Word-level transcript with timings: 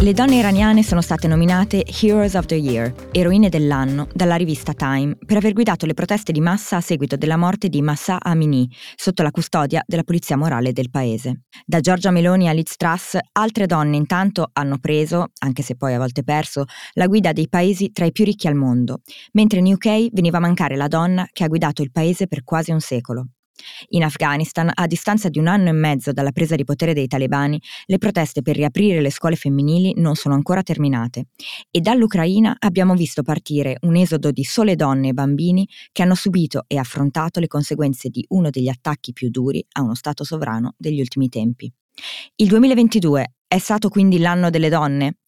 Le 0.00 0.12
donne 0.12 0.36
iraniane 0.36 0.84
sono 0.84 1.00
state 1.00 1.26
nominate 1.26 1.84
Heroes 1.84 2.34
of 2.34 2.46
the 2.46 2.54
Year, 2.54 2.94
eroine 3.10 3.48
dell'anno, 3.48 4.06
dalla 4.14 4.36
rivista 4.36 4.72
Time, 4.72 5.16
per 5.26 5.38
aver 5.38 5.52
guidato 5.52 5.86
le 5.86 5.94
proteste 5.94 6.30
di 6.30 6.40
massa 6.40 6.76
a 6.76 6.80
seguito 6.80 7.16
della 7.16 7.36
morte 7.36 7.68
di 7.68 7.82
Massa 7.82 8.20
Amini, 8.20 8.70
sotto 8.94 9.24
la 9.24 9.32
custodia 9.32 9.82
della 9.84 10.04
polizia 10.04 10.36
morale 10.36 10.72
del 10.72 10.88
paese. 10.88 11.46
Da 11.66 11.80
Giorgia 11.80 12.12
Meloni 12.12 12.48
a 12.48 12.52
Liz 12.52 12.76
Truss, 12.76 13.18
altre 13.32 13.66
donne 13.66 13.96
intanto 13.96 14.50
hanno 14.52 14.78
preso, 14.78 15.32
anche 15.40 15.62
se 15.62 15.74
poi 15.74 15.94
a 15.94 15.98
volte 15.98 16.22
perso, 16.22 16.66
la 16.92 17.08
guida 17.08 17.32
dei 17.32 17.48
paesi 17.48 17.90
tra 17.90 18.04
i 18.04 18.12
più 18.12 18.24
ricchi 18.24 18.46
al 18.46 18.54
mondo, 18.54 19.00
mentre 19.32 19.58
in 19.58 19.66
UK 19.66 20.12
veniva 20.12 20.36
a 20.36 20.40
mancare 20.40 20.76
la 20.76 20.86
donna 20.86 21.26
che 21.32 21.42
ha 21.42 21.48
guidato 21.48 21.82
il 21.82 21.90
paese 21.90 22.28
per 22.28 22.44
quasi 22.44 22.70
un 22.70 22.80
secolo. 22.80 23.30
In 23.88 24.02
Afghanistan, 24.02 24.70
a 24.72 24.86
distanza 24.86 25.28
di 25.28 25.38
un 25.38 25.46
anno 25.46 25.68
e 25.68 25.72
mezzo 25.72 26.12
dalla 26.12 26.32
presa 26.32 26.54
di 26.54 26.64
potere 26.64 26.94
dei 26.94 27.06
talebani, 27.06 27.60
le 27.86 27.98
proteste 27.98 28.42
per 28.42 28.56
riaprire 28.56 29.00
le 29.00 29.10
scuole 29.10 29.36
femminili 29.36 29.94
non 29.96 30.14
sono 30.14 30.34
ancora 30.34 30.62
terminate 30.62 31.26
e 31.70 31.80
dall'Ucraina 31.80 32.56
abbiamo 32.58 32.94
visto 32.94 33.22
partire 33.22 33.76
un 33.82 33.96
esodo 33.96 34.30
di 34.30 34.44
sole 34.44 34.76
donne 34.76 35.08
e 35.08 35.12
bambini 35.12 35.68
che 35.92 36.02
hanno 36.02 36.14
subito 36.14 36.64
e 36.66 36.76
affrontato 36.76 37.40
le 37.40 37.46
conseguenze 37.46 38.08
di 38.08 38.24
uno 38.28 38.50
degli 38.50 38.68
attacchi 38.68 39.12
più 39.12 39.30
duri 39.30 39.64
a 39.72 39.82
uno 39.82 39.94
Stato 39.94 40.24
sovrano 40.24 40.74
degli 40.76 41.00
ultimi 41.00 41.28
tempi. 41.28 41.72
Il 42.36 42.48
2022 42.48 43.34
è 43.48 43.58
stato 43.58 43.88
quindi 43.88 44.18
l'anno 44.18 44.50
delle 44.50 44.68
donne? 44.68 45.18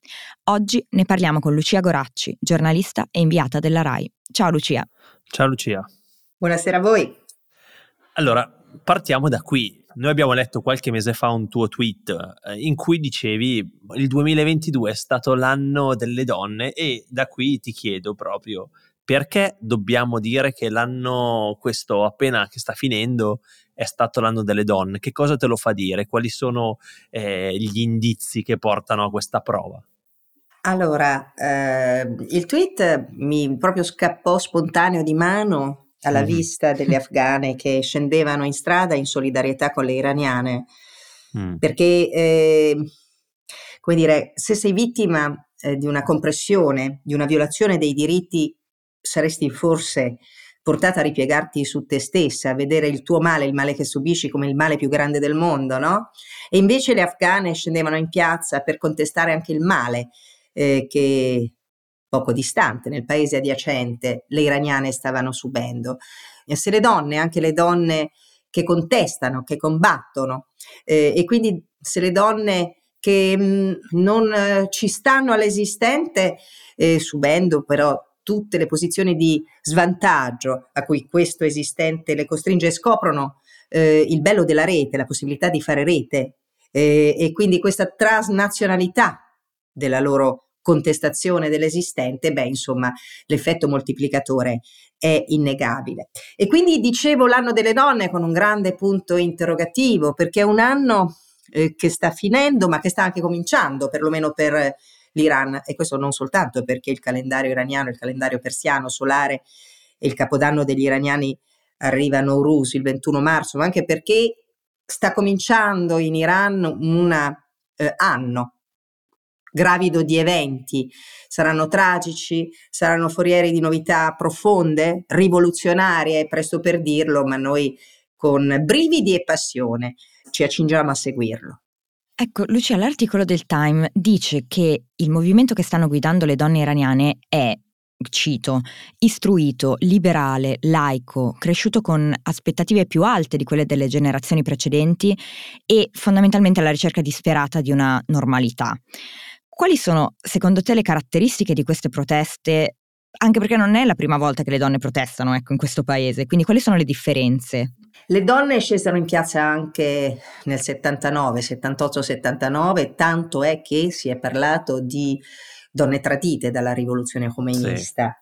Oggi 0.45 0.85
ne 0.91 1.05
parliamo 1.05 1.39
con 1.39 1.55
Lucia 1.55 1.81
Goracci, 1.81 2.37
giornalista 2.39 3.07
e 3.11 3.21
inviata 3.21 3.59
della 3.59 3.83
RAI. 3.83 4.13
Ciao 4.31 4.51
Lucia. 4.51 4.87
Ciao 5.25 5.47
Lucia. 5.47 5.85
Buonasera 6.37 6.77
a 6.77 6.81
voi. 6.81 7.20
Allora, 8.15 8.51
partiamo 8.83 9.29
da 9.29 9.41
qui. 9.41 9.79
Noi 9.95 10.11
abbiamo 10.11 10.33
letto 10.33 10.61
qualche 10.61 10.91
mese 10.91 11.13
fa 11.13 11.31
un 11.31 11.49
tuo 11.49 11.69
tweet 11.69 12.15
eh, 12.47 12.61
in 12.61 12.77
cui 12.77 12.99
dicevi 12.99 13.81
il 13.95 14.07
2022 14.07 14.91
è 14.91 14.95
stato 14.95 15.35
l'anno 15.35 15.97
delle 15.97 16.25
donne 16.25 16.73
e 16.73 17.05
da 17.09 17.27
qui 17.27 17.59
ti 17.59 17.73
chiedo 17.73 18.15
proprio 18.15 18.71
perché 19.05 19.57
dobbiamo 19.59 20.21
dire 20.21 20.53
che 20.53 20.71
l'anno 20.71 21.57
questo 21.59 22.05
appena 22.05 22.47
che 22.47 22.61
sta 22.61 22.75
finendo 22.75 23.41
è 23.75 23.85
stato 23.85 24.21
l'anno 24.21 24.45
delle 24.45 24.63
donne? 24.63 25.01
Che 25.01 25.11
cosa 25.11 25.37
te 25.37 25.47
lo 25.47 25.57
fa 25.57 25.73
dire? 25.73 26.07
Quali 26.07 26.29
sono 26.29 26.79
eh, 27.09 27.57
gli 27.59 27.81
indizi 27.81 28.43
che 28.43 28.59
portano 28.59 29.07
a 29.07 29.11
questa 29.11 29.41
prova? 29.41 29.83
Allora, 30.63 31.33
eh, 31.35 32.15
il 32.29 32.47
tweet 32.47 33.09
mi 33.13 33.57
proprio 33.57 33.83
scappò 33.83 34.39
spontaneo 34.39 35.03
di 35.03 35.15
mano 35.15 35.90
alla 36.03 36.23
mm. 36.23 36.27
vista 36.27 36.73
delle 36.73 36.97
afghane 36.97 37.57
che 37.57 37.81
scendevano 37.83 38.45
in 38.45 38.53
strada 38.53 38.95
in 38.95 39.07
solidarietà 39.07 39.71
con 39.71 39.85
le 39.85 39.93
iraniane, 39.93 40.65
mm. 41.37 41.57
perché, 41.57 42.11
eh, 42.11 42.77
come 43.81 43.97
dire, 43.97 44.33
se 44.35 44.55
sei 44.55 44.73
vittima 44.73 45.35
eh, 45.61 45.77
di 45.77 45.87
una 45.87 46.03
compressione, 46.03 47.01
di 47.05 47.15
una 47.15 47.27
violazione 47.27 47.79
dei 47.79 47.93
diritti, 47.93 48.57
saresti 49.01 49.51
forse 49.51 50.19
portata 50.63 51.01
a 51.01 51.03
ripiegarti 51.03 51.65
su 51.65 51.87
te 51.87 51.99
stessa, 51.99 52.51
a 52.51 52.55
vedere 52.55 52.87
il 52.87 53.03
tuo 53.03 53.19
male, 53.19 53.47
il 53.47 53.55
male 53.55 53.75
che 53.75 53.85
subisci 53.85 54.29
come 54.29 54.47
il 54.47 54.55
male 54.55 54.77
più 54.77 54.89
grande 54.89 55.19
del 55.19 55.35
mondo, 55.35 55.79
no? 55.79 56.11
E 56.51 56.59
invece 56.59 56.95
le 56.95 57.01
afghane 57.03 57.55
scendevano 57.55 57.97
in 57.97 58.09
piazza 58.09 58.61
per 58.61 58.77
contestare 58.77 59.33
anche 59.33 59.53
il 59.53 59.61
male 59.61 60.11
eh, 60.53 60.87
che 60.89 61.55
poco 62.11 62.33
distante, 62.33 62.91
nel 62.91 63.07
paese 63.07 63.37
adiacente, 63.37 64.25
le 64.29 64.43
iraniane 64.43 64.93
stavano 64.93 65.33
subendo. 65.33 65.97
E 66.45 66.57
se 66.57 66.71
le 66.71 66.81
donne, 66.81 67.17
anche 67.17 67.41
le 67.41 67.53
donne 67.53 68.11
che 68.51 68.65
contestano, 68.65 69.45
che 69.45 69.57
combattono, 69.57 70.49
eh, 70.85 71.15
e 71.17 71.25
quindi 71.25 71.65
se 71.81 72.01
le 72.01 72.11
donne 72.11 72.83
che 72.99 73.37
mh, 73.39 73.43
mm, 73.43 73.73
non 73.93 74.33
eh, 74.35 74.67
ci 74.71 74.89
stanno 74.89 75.33
all'esistente, 75.33 76.37
eh, 76.77 76.99
subendo 76.99 77.63
però 77.63 77.97
tutte 78.23 78.59
le 78.59 78.67
posizioni 78.67 79.15
di 79.15 79.43
svantaggio 79.63 80.69
a 80.73 80.83
cui 80.83 81.07
questo 81.09 81.45
esistente 81.45 82.15
le 82.15 82.27
costringe 82.27 82.71
scoprono 82.71 83.41
eh, 83.69 84.05
il 84.07 84.21
bello 84.21 84.45
della 84.45 84.65
rete, 84.65 84.97
la 84.97 85.05
possibilità 85.05 85.49
di 85.49 85.61
fare 85.61 85.85
rete 85.85 86.35
eh, 86.73 87.15
e 87.17 87.33
quindi 87.33 87.61
questa 87.61 87.87
transnazionalità 87.87 89.21
della 89.73 90.01
loro 90.01 90.50
contestazione 90.63 91.49
dell'esistente, 91.49 92.33
beh, 92.33 92.47
insomma, 92.47 92.93
l'effetto 93.27 93.69
moltiplicatore 93.69 94.61
è 94.99 95.25
innegabile. 95.29 96.11
E 96.37 96.47
quindi 96.47 96.79
dicevo 96.79 97.27
l'anno 97.27 97.53
delle 97.53 97.73
donne 97.73 98.11
con 98.11 98.23
un 98.23 98.33
grande 98.33 98.75
punto 98.75 99.17
interrogativo, 99.17 100.13
perché 100.13 100.41
è 100.41 100.45
un 100.45 100.59
anno 100.59 101.17
eh, 101.51 101.75
che 101.75 101.89
sta 101.89 102.11
finendo, 102.11 102.69
ma 102.69 102.81
che 102.81 102.91
sta 102.91 103.03
anche 103.03 103.21
cominciando, 103.21 103.89
perlomeno 103.89 104.33
per 104.33 104.75
l'Iran, 105.13 105.61
e 105.65 105.75
questo 105.75 105.97
non 105.97 106.13
soltanto 106.13 106.63
perché 106.63 106.91
il 106.91 107.01
calendario 107.01 107.51
iraniano, 107.51 107.89
il 107.89 107.99
calendario 107.99 108.39
persiano 108.39 108.89
solare 108.89 109.43
e 109.99 110.07
il 110.07 110.15
capodanno 110.15 110.65
degli 110.65 110.83
iraniani 110.83 111.37
arrivano 111.79 112.35
a 112.35 112.61
il 112.73 112.83
21 112.83 113.21
marzo, 113.21 113.59
ma 113.59 113.65
anche 113.65 113.85
perché 113.85 114.35
sta 114.85 115.13
cominciando 115.13 115.99
in 115.99 116.15
Iran 116.15 116.65
un 116.65 117.13
eh, 117.77 117.95
anno 117.97 118.60
gravido 119.53 120.03
di 120.03 120.17
eventi, 120.17 120.91
saranno 121.29 121.69
tragici, 121.69 122.49
saranno 122.69 123.09
forieri 123.09 123.53
di 123.53 123.61
novità 123.61 124.15
profonde, 124.17 125.05
rivoluzionarie, 125.07 126.29
presto 126.29 126.61
per 126.61 126.83
dirlo, 126.83 127.25
ma 127.25 127.37
noi 127.37 127.79
con 128.17 128.63
brividi 128.65 129.15
e 129.15 129.23
passione 129.25 129.95
ci 130.31 130.43
accingiamo 130.43 130.91
a 130.91 130.95
seguirlo. 130.95 131.63
Ecco, 132.15 132.45
Lucia, 132.49 132.77
l'articolo 132.77 133.25
del 133.25 133.47
Time 133.47 133.91
dice 133.95 134.45
che 134.47 134.83
il 134.95 135.11
movimento 135.11 135.55
che 135.55 135.63
stanno 135.63 135.89
guidando 135.89 136.27
le 136.27 136.37
donne 136.37 136.59
iraniane 136.59 137.17
è 137.27 137.57
cito, 138.09 138.61
istruito, 138.99 139.77
liberale, 139.81 140.57
laico, 140.61 141.35
cresciuto 141.39 141.81
con 141.81 142.15
aspettative 142.23 142.87
più 142.87 143.03
alte 143.05 143.37
di 143.37 143.45
quelle 143.45 143.67
delle 143.67 143.89
generazioni 143.89 144.43
precedenti 144.43 145.17
e 145.67 145.91
fondamentalmente 145.93 146.61
alla 146.61 146.71
ricerca 146.71 147.03
disperata 147.03 147.61
di 147.61 147.71
una 147.71 148.03
normalità. 148.07 148.75
Quali 149.61 149.77
sono, 149.77 150.15
secondo 150.17 150.63
te, 150.63 150.73
le 150.73 150.81
caratteristiche 150.81 151.53
di 151.53 151.65
queste 151.65 151.91
proteste? 151.91 152.77
Anche 153.19 153.41
perché 153.41 153.59
non 153.59 153.75
è 153.75 153.85
la 153.85 153.95
prima 153.95 154.17
volta 154.17 154.43
che 154.43 154.49
le 154.49 154.57
donne 154.57 154.79
protestano 154.79 155.35
ecco, 155.35 155.53
in 155.53 155.59
questo 155.59 155.83
paese, 155.83 156.25
quindi 156.25 156.47
quali 156.47 156.61
sono 156.61 156.77
le 156.77 156.85
differenze? 156.85 157.75
Le 158.07 158.25
donne 158.25 158.59
scesero 158.59 158.97
in 158.97 159.05
piazza 159.05 159.43
anche 159.43 160.19
nel 160.45 160.59
79, 160.59 161.43
78, 161.43 162.01
79, 162.01 162.95
tanto 162.95 163.43
è 163.43 163.61
che 163.61 163.91
si 163.91 164.09
è 164.09 164.19
parlato 164.19 164.81
di 164.81 165.21
donne 165.71 166.01
tradite 166.01 166.51
dalla 166.51 166.73
rivoluzione 166.73 167.29
comunista. 167.29 168.19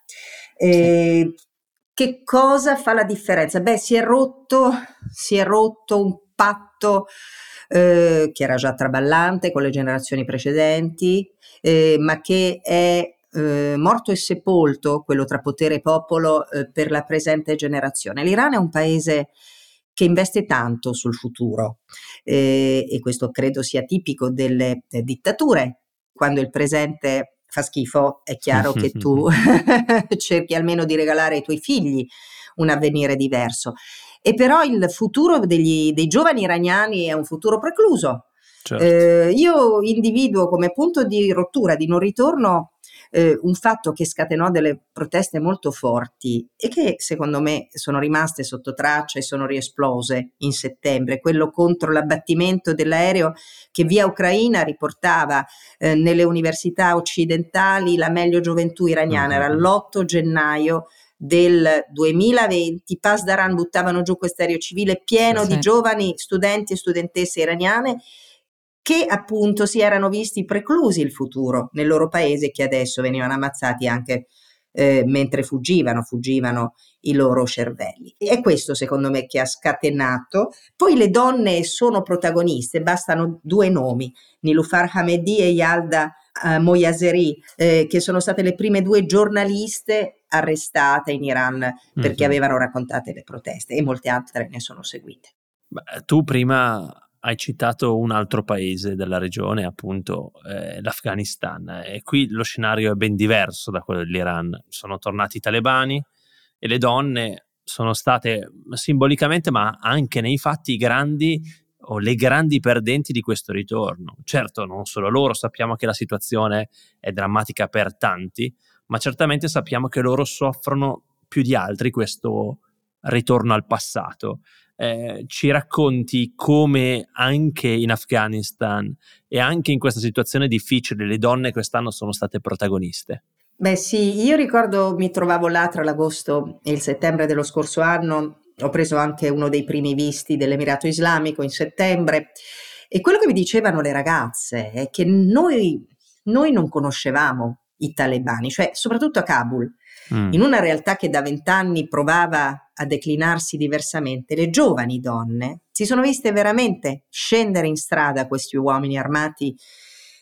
Sì. 0.56 0.66
E 0.66 1.34
sì. 1.36 1.46
Che 1.94 2.22
cosa 2.24 2.74
fa 2.74 2.94
la 2.94 3.04
differenza? 3.04 3.60
Beh, 3.60 3.78
si 3.78 3.94
è 3.94 4.02
rotto, 4.02 4.72
si 5.12 5.36
è 5.36 5.44
rotto 5.44 6.04
un 6.04 6.18
patto 6.34 7.06
eh, 7.68 8.30
che 8.32 8.42
era 8.42 8.56
già 8.56 8.74
traballante 8.74 9.52
con 9.52 9.62
le 9.62 9.70
generazioni 9.70 10.24
precedenti, 10.24 11.30
eh, 11.60 11.96
ma 11.98 12.20
che 12.20 12.60
è 12.62 13.16
eh, 13.30 13.74
morto 13.76 14.10
e 14.10 14.16
sepolto, 14.16 15.02
quello 15.02 15.24
tra 15.24 15.40
potere 15.40 15.76
e 15.76 15.80
popolo, 15.80 16.48
eh, 16.50 16.70
per 16.70 16.90
la 16.90 17.02
presente 17.02 17.54
generazione. 17.54 18.24
L'Iran 18.24 18.54
è 18.54 18.56
un 18.56 18.70
paese 18.70 19.28
che 19.92 20.04
investe 20.04 20.44
tanto 20.44 20.92
sul 20.92 21.14
futuro 21.14 21.80
eh, 22.22 22.86
e 22.88 23.00
questo 23.00 23.30
credo 23.30 23.62
sia 23.62 23.82
tipico 23.82 24.30
delle 24.30 24.84
dittature. 24.88 25.80
Quando 26.12 26.40
il 26.40 26.50
presente 26.50 27.38
fa 27.46 27.62
schifo, 27.62 28.20
è 28.24 28.36
chiaro 28.36 28.72
che 28.72 28.90
tu 28.92 29.26
cerchi 30.16 30.54
almeno 30.54 30.84
di 30.84 30.94
regalare 30.94 31.36
ai 31.36 31.42
tuoi 31.42 31.58
figli 31.58 32.06
un 32.56 32.68
avvenire 32.70 33.16
diverso. 33.16 33.74
E 34.20 34.34
però 34.34 34.62
il 34.62 34.90
futuro 34.90 35.38
degli, 35.40 35.92
dei 35.92 36.06
giovani 36.06 36.42
iraniani 36.42 37.06
è 37.06 37.12
un 37.12 37.24
futuro 37.24 37.58
precluso. 37.58 38.24
Certo. 38.62 38.84
Eh, 38.84 39.32
io 39.32 39.80
individuo 39.82 40.48
come 40.48 40.72
punto 40.72 41.04
di 41.04 41.32
rottura, 41.32 41.74
di 41.74 41.86
non 41.86 41.98
ritorno, 41.98 42.72
eh, 43.10 43.38
un 43.42 43.54
fatto 43.54 43.92
che 43.92 44.04
scatenò 44.04 44.50
delle 44.50 44.80
proteste 44.92 45.40
molto 45.40 45.70
forti 45.70 46.46
e 46.56 46.68
che 46.68 46.96
secondo 46.98 47.40
me 47.40 47.68
sono 47.70 47.98
rimaste 47.98 48.42
sotto 48.42 48.74
traccia 48.74 49.18
e 49.18 49.22
sono 49.22 49.46
riesplose 49.46 50.32
in 50.38 50.52
settembre, 50.52 51.20
quello 51.20 51.50
contro 51.50 51.92
l'abbattimento 51.92 52.74
dell'aereo 52.74 53.32
che 53.70 53.84
via 53.84 54.06
Ucraina 54.06 54.62
riportava 54.62 55.44
eh, 55.78 55.94
nelle 55.94 56.24
università 56.24 56.96
occidentali 56.96 57.96
la 57.96 58.10
meglio 58.10 58.40
gioventù 58.40 58.86
iraniana, 58.86 59.34
era 59.34 59.48
mm-hmm. 59.48 59.60
l'8 59.60 60.04
gennaio 60.04 60.86
del 61.20 61.84
2020, 61.90 62.96
Pasdaran 63.00 63.56
buttavano 63.56 64.02
giù 64.02 64.16
questo 64.16 64.42
aereo 64.42 64.58
civile 64.58 65.02
pieno 65.04 65.42
sì, 65.42 65.48
di 65.48 65.58
giovani 65.58 66.14
studenti 66.16 66.74
e 66.74 66.76
studentesse 66.76 67.40
iraniane 67.40 67.96
che 68.80 69.04
appunto 69.06 69.66
si 69.66 69.80
erano 69.80 70.08
visti 70.08 70.44
preclusi 70.44 71.00
il 71.00 71.12
futuro 71.12 71.70
nel 71.72 71.88
loro 71.88 72.08
paese 72.08 72.50
che 72.52 72.62
adesso 72.62 73.02
venivano 73.02 73.32
ammazzati 73.32 73.88
anche 73.88 74.28
eh, 74.70 75.02
mentre 75.04 75.42
fuggivano, 75.42 76.02
fuggivano 76.02 76.74
i 77.00 77.12
loro 77.14 77.44
cervelli. 77.44 78.14
E 78.16 78.40
questo 78.40 78.74
secondo 78.74 79.10
me 79.10 79.26
che 79.26 79.40
ha 79.40 79.44
scatenato. 79.44 80.52
Poi 80.76 80.96
le 80.96 81.10
donne 81.10 81.64
sono 81.64 82.02
protagoniste, 82.02 82.80
bastano 82.80 83.40
due 83.42 83.68
nomi, 83.70 84.14
Nilufar 84.40 84.88
Hamedi 84.92 85.38
e 85.38 85.48
Yalda 85.48 86.14
uh, 86.44 86.60
Moyazeri, 86.60 87.36
eh, 87.56 87.86
che 87.88 87.98
sono 87.98 88.20
state 88.20 88.42
le 88.42 88.54
prime 88.54 88.82
due 88.82 89.04
giornaliste 89.04 90.17
arrestate 90.28 91.12
in 91.12 91.24
Iran 91.24 91.58
perché 91.94 92.08
mm-hmm. 92.10 92.24
avevano 92.24 92.58
raccontato 92.58 93.12
le 93.12 93.22
proteste 93.22 93.74
e 93.74 93.82
molte 93.82 94.08
altre 94.08 94.48
ne 94.48 94.60
sono 94.60 94.82
seguite. 94.82 95.30
Beh, 95.68 96.02
tu 96.04 96.24
prima 96.24 97.08
hai 97.20 97.36
citato 97.36 97.98
un 97.98 98.10
altro 98.10 98.44
paese 98.44 98.94
della 98.94 99.18
regione, 99.18 99.64
appunto 99.64 100.32
eh, 100.48 100.80
l'Afghanistan, 100.80 101.82
e 101.84 102.02
qui 102.02 102.28
lo 102.28 102.44
scenario 102.44 102.92
è 102.92 102.94
ben 102.94 103.16
diverso 103.16 103.70
da 103.70 103.80
quello 103.80 104.04
dell'Iran. 104.04 104.56
Sono 104.68 104.98
tornati 104.98 105.38
i 105.38 105.40
talebani 105.40 106.02
e 106.58 106.68
le 106.68 106.78
donne 106.78 107.46
sono 107.64 107.92
state 107.92 108.50
simbolicamente, 108.70 109.50
ma 109.50 109.78
anche 109.80 110.20
nei 110.20 110.38
fatti, 110.38 110.72
i 110.72 110.76
grandi 110.76 111.40
o 111.90 111.98
le 111.98 112.14
grandi 112.14 112.60
perdenti 112.60 113.12
di 113.12 113.20
questo 113.20 113.52
ritorno. 113.52 114.16
Certo, 114.24 114.64
non 114.64 114.84
solo 114.84 115.08
loro, 115.08 115.34
sappiamo 115.34 115.74
che 115.74 115.86
la 115.86 115.92
situazione 115.92 116.68
è 116.98 117.12
drammatica 117.12 117.68
per 117.68 117.96
tanti, 117.96 118.54
ma 118.88 118.98
certamente 118.98 119.48
sappiamo 119.48 119.88
che 119.88 120.00
loro 120.00 120.24
soffrono 120.24 121.04
più 121.26 121.42
di 121.42 121.54
altri 121.54 121.90
questo 121.90 122.58
ritorno 123.00 123.54
al 123.54 123.64
passato 123.64 124.40
eh, 124.80 125.24
ci 125.26 125.50
racconti 125.50 126.34
come 126.36 127.08
anche 127.12 127.66
in 127.66 127.90
Afghanistan 127.90 128.94
e 129.26 129.40
anche 129.40 129.72
in 129.72 129.80
questa 129.80 129.98
situazione 129.98 130.46
difficile 130.46 131.04
le 131.04 131.18
donne 131.18 131.50
quest'anno 131.50 131.90
sono 131.90 132.12
state 132.12 132.40
protagoniste. 132.40 133.24
Beh 133.56 133.74
sì, 133.74 134.24
io 134.24 134.36
ricordo 134.36 134.94
mi 134.96 135.10
trovavo 135.10 135.48
là 135.48 135.66
tra 135.66 135.82
l'agosto 135.82 136.60
e 136.62 136.70
il 136.70 136.80
settembre 136.80 137.26
dello 137.26 137.42
scorso 137.42 137.80
anno, 137.80 138.42
ho 138.56 138.68
preso 138.68 138.96
anche 138.96 139.28
uno 139.28 139.48
dei 139.48 139.64
primi 139.64 139.94
visti 139.94 140.36
dell'Emirato 140.36 140.86
Islamico 140.86 141.42
in 141.42 141.50
settembre 141.50 142.30
e 142.88 143.00
quello 143.00 143.18
che 143.18 143.26
mi 143.26 143.32
dicevano 143.32 143.80
le 143.80 143.90
ragazze 143.90 144.70
è 144.70 144.90
che 144.90 145.04
noi, 145.04 145.84
noi 146.24 146.52
non 146.52 146.68
conoscevamo 146.68 147.62
i 147.78 147.92
talebani, 147.92 148.50
cioè 148.50 148.70
soprattutto 148.72 149.18
a 149.18 149.22
Kabul, 149.22 149.72
mm. 150.14 150.32
in 150.32 150.40
una 150.40 150.60
realtà 150.60 150.96
che 150.96 151.08
da 151.08 151.22
vent'anni 151.22 151.88
provava 151.88 152.70
a 152.74 152.84
declinarsi 152.84 153.56
diversamente, 153.56 154.34
le 154.34 154.50
giovani 154.50 155.00
donne 155.00 155.62
si 155.70 155.84
sono 155.84 156.02
viste 156.02 156.32
veramente 156.32 157.04
scendere 157.08 157.66
in 157.66 157.76
strada 157.76 158.26
questi 158.26 158.56
uomini 158.56 158.98
armati 158.98 159.56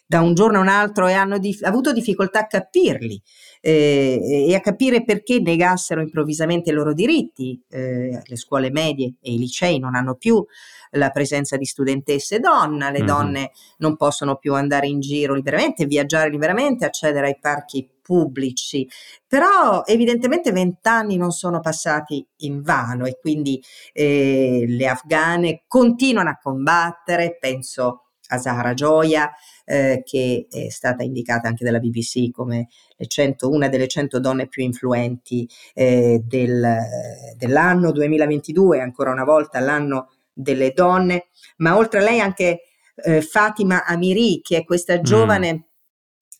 da 0.06 0.20
un 0.20 0.34
giorno 0.34 0.58
a 0.58 0.60
un 0.62 0.68
altro 0.68 1.08
e 1.08 1.12
hanno 1.12 1.38
dif- 1.38 1.64
avuto 1.64 1.92
difficoltà 1.92 2.40
a 2.40 2.46
capirli 2.46 3.20
eh, 3.60 4.46
e 4.48 4.54
a 4.54 4.60
capire 4.60 5.04
perché 5.04 5.40
negassero 5.40 6.00
improvvisamente 6.00 6.70
i 6.70 6.72
loro 6.72 6.94
diritti. 6.94 7.60
Eh, 7.68 8.22
le 8.24 8.36
scuole 8.36 8.70
medie 8.70 9.14
e 9.20 9.32
i 9.32 9.38
licei 9.38 9.78
non 9.78 9.96
hanno 9.96 10.14
più 10.14 10.44
la 10.92 11.10
presenza 11.10 11.56
di 11.56 11.64
studentesse 11.64 12.38
donna, 12.38 12.90
le 12.90 12.98
mm-hmm. 12.98 13.06
donne 13.06 13.50
non 13.78 13.96
possono 13.96 14.36
più 14.36 14.54
andare 14.54 14.86
in 14.86 15.00
giro 15.00 15.34
liberamente, 15.34 15.86
viaggiare 15.86 16.30
liberamente, 16.30 16.84
accedere 16.84 17.26
ai 17.26 17.38
parchi 17.40 17.88
pubblici, 18.00 18.88
però 19.26 19.82
evidentemente 19.84 20.52
vent'anni 20.52 21.16
non 21.16 21.32
sono 21.32 21.58
passati 21.58 22.24
in 22.42 22.62
vano 22.62 23.04
e 23.04 23.18
quindi 23.20 23.60
eh, 23.92 24.64
le 24.68 24.86
afghane 24.86 25.64
continuano 25.66 26.30
a 26.30 26.38
combattere, 26.40 27.36
penso 27.40 28.02
a 28.28 28.38
Zahra 28.38 28.74
Gioia, 28.74 29.30
eh, 29.66 30.02
che 30.04 30.46
è 30.48 30.70
stata 30.70 31.02
indicata 31.02 31.48
anche 31.48 31.64
dalla 31.64 31.80
BBC 31.80 32.30
come 32.30 32.68
100, 32.96 33.50
una 33.50 33.68
delle 33.68 33.88
100 33.88 34.18
donne 34.20 34.48
più 34.48 34.62
influenti 34.62 35.46
eh, 35.74 36.22
del, 36.24 36.78
dell'anno 37.36 37.92
2022, 37.92 38.80
ancora 38.80 39.10
una 39.10 39.24
volta 39.24 39.60
l'anno 39.60 40.12
delle 40.32 40.72
donne, 40.72 41.26
ma 41.58 41.76
oltre 41.76 42.00
a 42.00 42.02
lei 42.02 42.20
anche 42.20 42.60
eh, 42.94 43.20
Fatima 43.20 43.84
Amiri, 43.84 44.40
che 44.42 44.58
è 44.58 44.64
questa 44.64 44.98
mm. 44.98 45.02
giovane 45.02 45.52
mm 45.52 45.74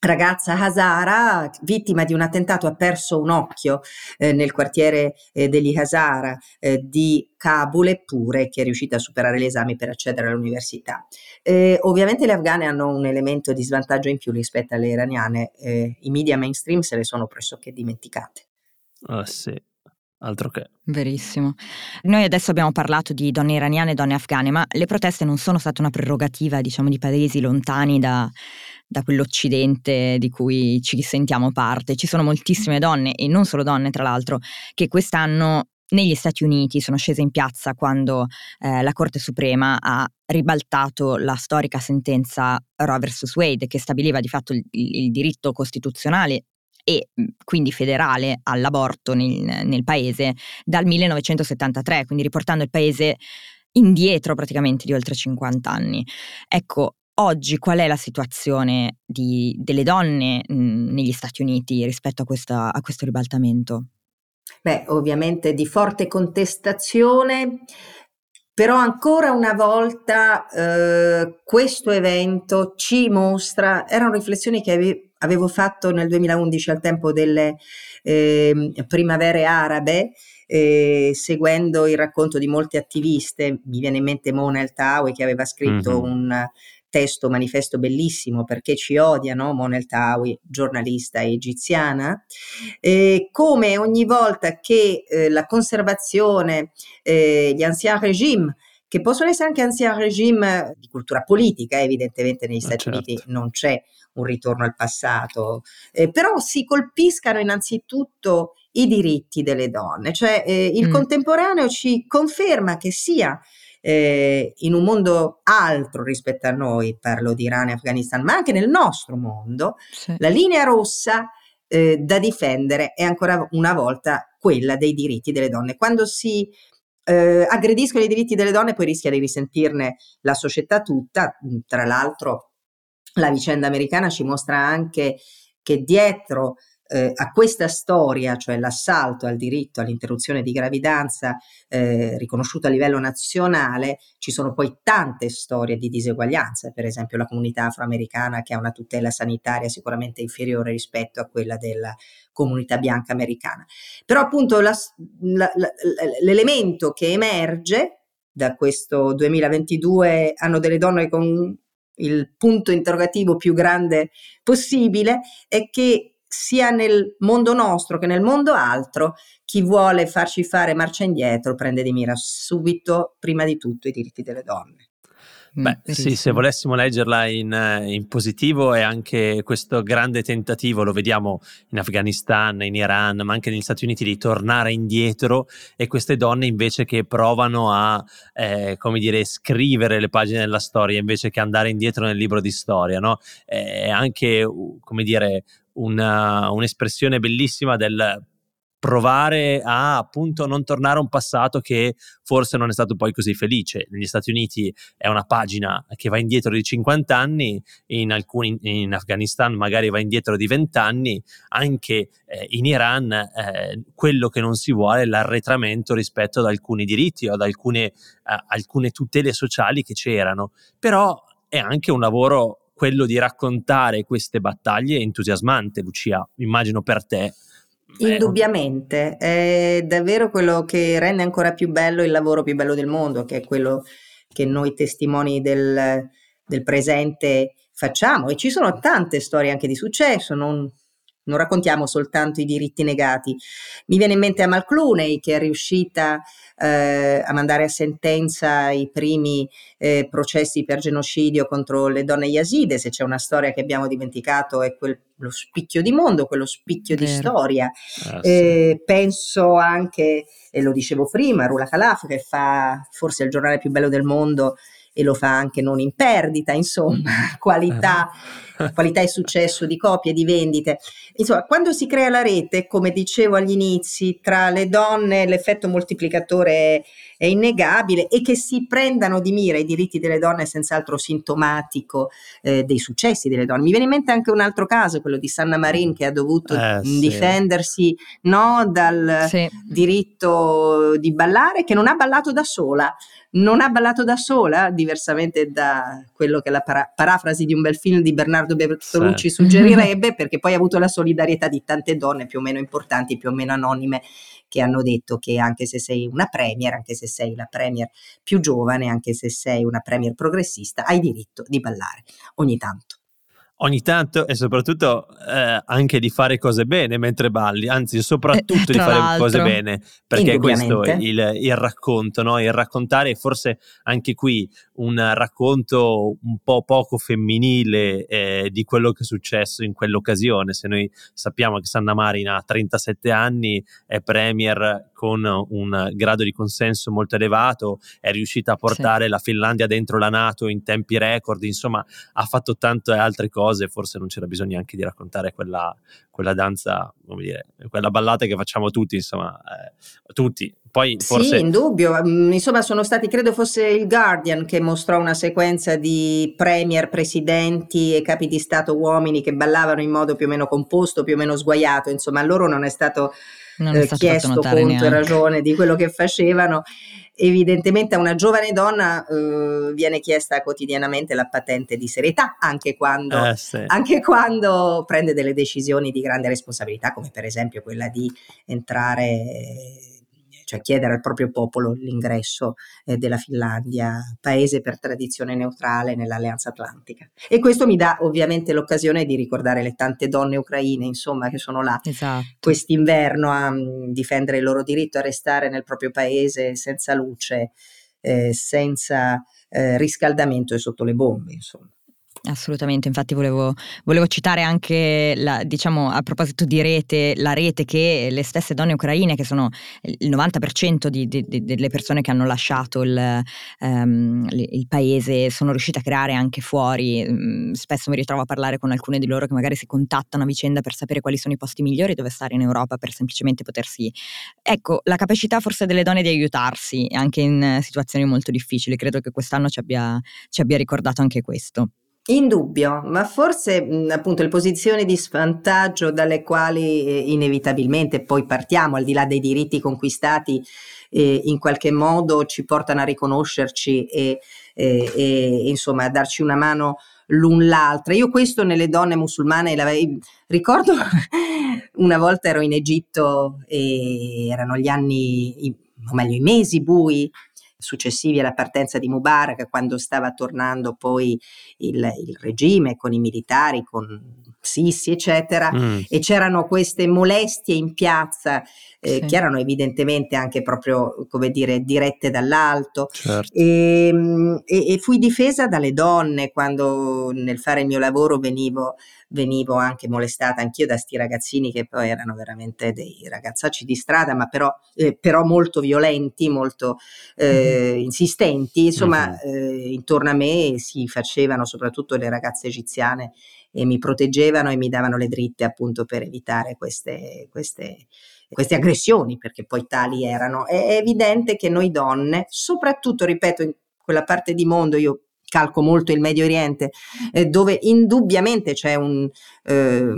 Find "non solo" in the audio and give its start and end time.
33.28-33.62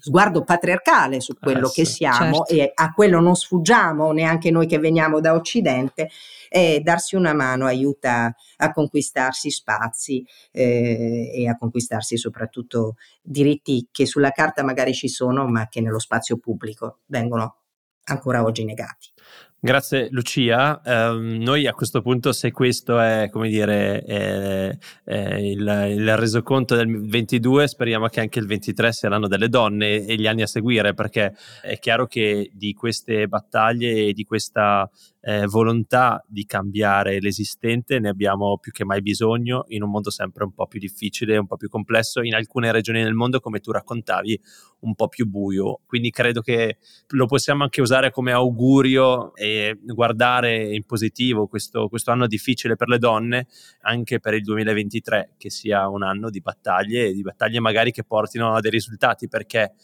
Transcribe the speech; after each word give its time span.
sguardo 0.00 0.42
patriarcale 0.42 1.20
su 1.20 1.34
quello 1.38 1.68
eh, 1.68 1.72
che 1.72 1.84
siamo 1.84 2.44
certo. 2.44 2.54
e 2.54 2.72
a 2.74 2.92
quello 2.92 3.20
non 3.20 3.36
sfuggiamo 3.36 4.10
neanche 4.12 4.50
noi 4.50 4.66
che 4.66 4.78
veniamo 4.78 5.20
da 5.20 5.34
Occidente 5.34 6.10
e 6.48 6.80
darsi 6.80 7.14
una 7.14 7.34
mano 7.34 7.66
aiuta 7.66 8.34
a 8.56 8.72
conquistarsi 8.72 9.50
spazi 9.50 10.26
eh, 10.50 11.30
e 11.34 11.48
a 11.48 11.56
conquistarsi 11.56 12.16
soprattutto 12.16 12.96
diritti 13.22 13.88
che 13.92 14.06
sulla 14.06 14.30
carta 14.30 14.64
magari 14.64 14.92
ci 14.92 15.08
sono 15.08 15.46
ma 15.46 15.68
che 15.68 15.80
nello 15.80 16.00
spazio 16.00 16.38
pubblico 16.38 17.00
vengono 17.06 17.58
ancora 18.04 18.42
oggi 18.42 18.64
negati. 18.64 19.12
Grazie 19.60 20.06
Lucia. 20.12 20.80
Um, 20.84 21.38
noi 21.42 21.66
a 21.66 21.72
questo 21.72 22.00
punto, 22.00 22.30
se 22.30 22.52
questo 22.52 23.00
è, 23.00 23.28
dire, 23.42 24.04
è, 24.04 24.78
è 25.02 25.34
il, 25.34 25.94
il, 25.96 26.16
resoconto 26.16 26.76
del 26.76 27.08
22, 27.08 27.66
speriamo 27.66 28.06
che 28.06 28.20
anche 28.20 28.38
il 28.38 28.46
23 28.46 28.92
saranno 28.92 29.26
delle 29.26 29.48
donne 29.48 30.06
e 30.06 30.14
gli 30.14 30.28
anni 30.28 30.42
a 30.42 30.46
seguire, 30.46 30.94
perché 30.94 31.34
è 31.60 31.76
chiaro 31.80 32.06
che 32.06 32.52
di 32.54 32.72
queste 32.72 33.26
battaglie 33.26 34.06
e 34.06 34.12
di 34.12 34.22
questa 34.22 34.88
eh, 35.20 35.46
volontà 35.46 36.24
di 36.28 36.44
cambiare 36.44 37.18
l'esistente 37.20 37.98
ne 37.98 38.08
abbiamo 38.08 38.58
più 38.58 38.70
che 38.70 38.84
mai 38.84 39.02
bisogno 39.02 39.64
in 39.68 39.82
un 39.82 39.90
mondo 39.90 40.10
sempre 40.10 40.44
un 40.44 40.52
po' 40.52 40.66
più 40.66 40.78
difficile, 40.78 41.36
un 41.36 41.46
po' 41.46 41.56
più 41.56 41.68
complesso, 41.68 42.22
in 42.22 42.34
alcune 42.34 42.70
regioni 42.70 43.02
del 43.02 43.14
mondo, 43.14 43.40
come 43.40 43.58
tu 43.60 43.72
raccontavi, 43.72 44.40
un 44.80 44.94
po' 44.94 45.08
più 45.08 45.26
buio. 45.26 45.80
Quindi 45.86 46.10
credo 46.10 46.40
che 46.40 46.78
lo 47.08 47.26
possiamo 47.26 47.64
anche 47.64 47.80
usare 47.80 48.10
come 48.10 48.32
augurio 48.32 49.34
e 49.34 49.76
guardare 49.82 50.74
in 50.74 50.84
positivo 50.84 51.48
questo, 51.48 51.88
questo 51.88 52.12
anno 52.12 52.26
difficile 52.26 52.76
per 52.76 52.88
le 52.88 52.98
donne, 52.98 53.48
anche 53.82 54.20
per 54.20 54.34
il 54.34 54.42
2023, 54.42 55.34
che 55.36 55.50
sia 55.50 55.88
un 55.88 56.02
anno 56.02 56.30
di 56.30 56.40
battaglie 56.40 57.12
di 57.12 57.22
battaglie 57.22 57.60
magari 57.60 57.90
che 57.90 58.04
portino 58.04 58.54
a 58.54 58.60
dei 58.60 58.70
risultati, 58.70 59.28
perché 59.28 59.74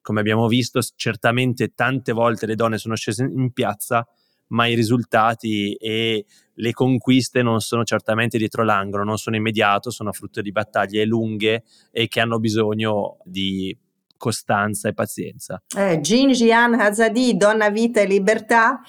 come 0.00 0.20
abbiamo 0.20 0.48
visto, 0.48 0.80
certamente 0.96 1.74
tante 1.74 2.12
volte 2.12 2.46
le 2.46 2.54
donne 2.54 2.78
sono 2.78 2.94
scese 2.94 3.24
in 3.24 3.52
piazza 3.52 4.08
ma 4.48 4.66
i 4.66 4.74
risultati 4.74 5.74
e 5.74 6.24
le 6.54 6.72
conquiste 6.72 7.42
non 7.42 7.60
sono 7.60 7.84
certamente 7.84 8.38
dietro 8.38 8.64
l'angolo, 8.64 9.04
non 9.04 9.16
sono 9.16 9.36
immediato, 9.36 9.90
sono 9.90 10.12
frutto 10.12 10.40
di 10.40 10.52
battaglie 10.52 11.04
lunghe 11.04 11.64
e 11.90 12.08
che 12.08 12.20
hanno 12.20 12.38
bisogno 12.38 13.18
di 13.24 13.76
costanza 14.16 14.88
e 14.88 14.94
pazienza. 14.94 15.62
Eh, 15.76 16.00
Jin 16.00 16.32
Jian 16.32 16.74
Hazadi, 16.74 17.36
Donna, 17.36 17.70
Vita 17.70 18.00
e 18.00 18.06
Libertà, 18.06 18.80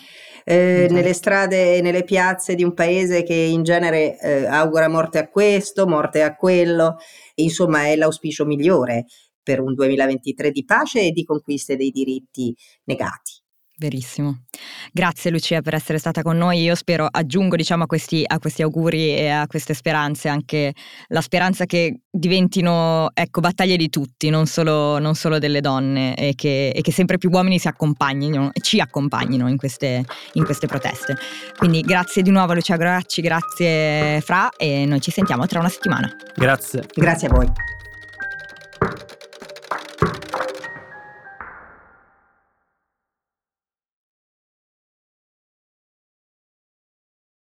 eh, 0.43 0.56
esatto. 0.56 0.93
nelle 0.93 1.13
strade 1.13 1.76
e 1.76 1.82
nelle 1.82 2.04
piazze 2.04 2.56
di 2.56 2.63
un 2.63 2.74
paese 2.74 3.24
che 3.24 3.36
in 3.36 3.63
genere 3.63 4.19
eh, 4.19 4.45
augura 4.45 4.89
morte 4.89 5.19
a 5.19 5.30
questo, 5.30 5.88
morte 5.88 6.24
a 6.24 6.36
quello, 6.36 6.98
insomma 7.36 7.86
è 7.86 7.95
l'auspicio 7.95 8.45
migliore 8.45 9.06
per 9.41 9.62
un 9.62 9.74
2023 9.74 10.52
di 10.52 10.65
pace 10.65 11.02
e 11.02 11.12
di 11.12 11.24
conquiste 11.24 11.76
dei 11.76 11.91
diritti 11.91 12.54
negati. 12.86 13.41
Verissimo. 13.78 14.43
Grazie 14.91 15.32
Lucia 15.32 15.62
per 15.62 15.73
essere 15.73 15.97
stata 15.97 16.21
con 16.21 16.38
noi. 16.38 16.62
Io 16.62 16.75
spero, 16.75 17.08
aggiungo 17.10 17.56
diciamo, 17.56 17.84
a, 17.84 17.86
questi, 17.86 18.23
a 18.25 18.39
questi 18.39 18.62
auguri 18.62 19.15
e 19.15 19.30
a 19.30 19.47
queste 19.47 19.73
speranze 19.73 20.28
anche 20.30 20.73
la 21.08 21.21
speranza 21.21 21.65
che 21.65 22.02
diventino 22.10 23.10
ecco, 23.13 23.39
battaglie 23.39 23.78
di 23.78 23.89
tutti, 23.89 24.30
non 24.30 24.45
solo, 24.45 24.99
non 24.99 25.15
solo 25.15 25.39
delle 25.39 25.62
donne 25.62 26.15
e 26.15 26.34
che, 26.36 26.69
e 26.69 26.82
che, 26.82 26.91
sempre 26.91 27.17
più 27.17 27.30
uomini 27.32 27.60
si 27.60 27.67
accompagnino 27.67 28.49
e 28.54 28.62
ci 28.62 28.80
accompagnino 28.80 29.47
in 29.47 29.58
queste, 29.58 30.04
in 30.34 30.43
queste 30.43 30.67
proteste. 30.67 31.15
Quindi 31.58 31.82
grazie 31.82 32.21
di 32.21 32.32
nuovo 32.32 32.54
Lucia 32.54 32.75
Gracci, 32.75 33.21
grazie 33.21 34.21
Fra 34.21 34.49
e 34.58 34.86
noi 34.86 35.02
ci 35.02 35.12
sentiamo 35.12 35.45
tra 35.45 35.60
una 35.60 35.69
settimana. 35.69 36.13
Grazie. 36.36 36.84
Grazie 36.93 37.28
a 37.28 37.32
voi. 37.32 37.78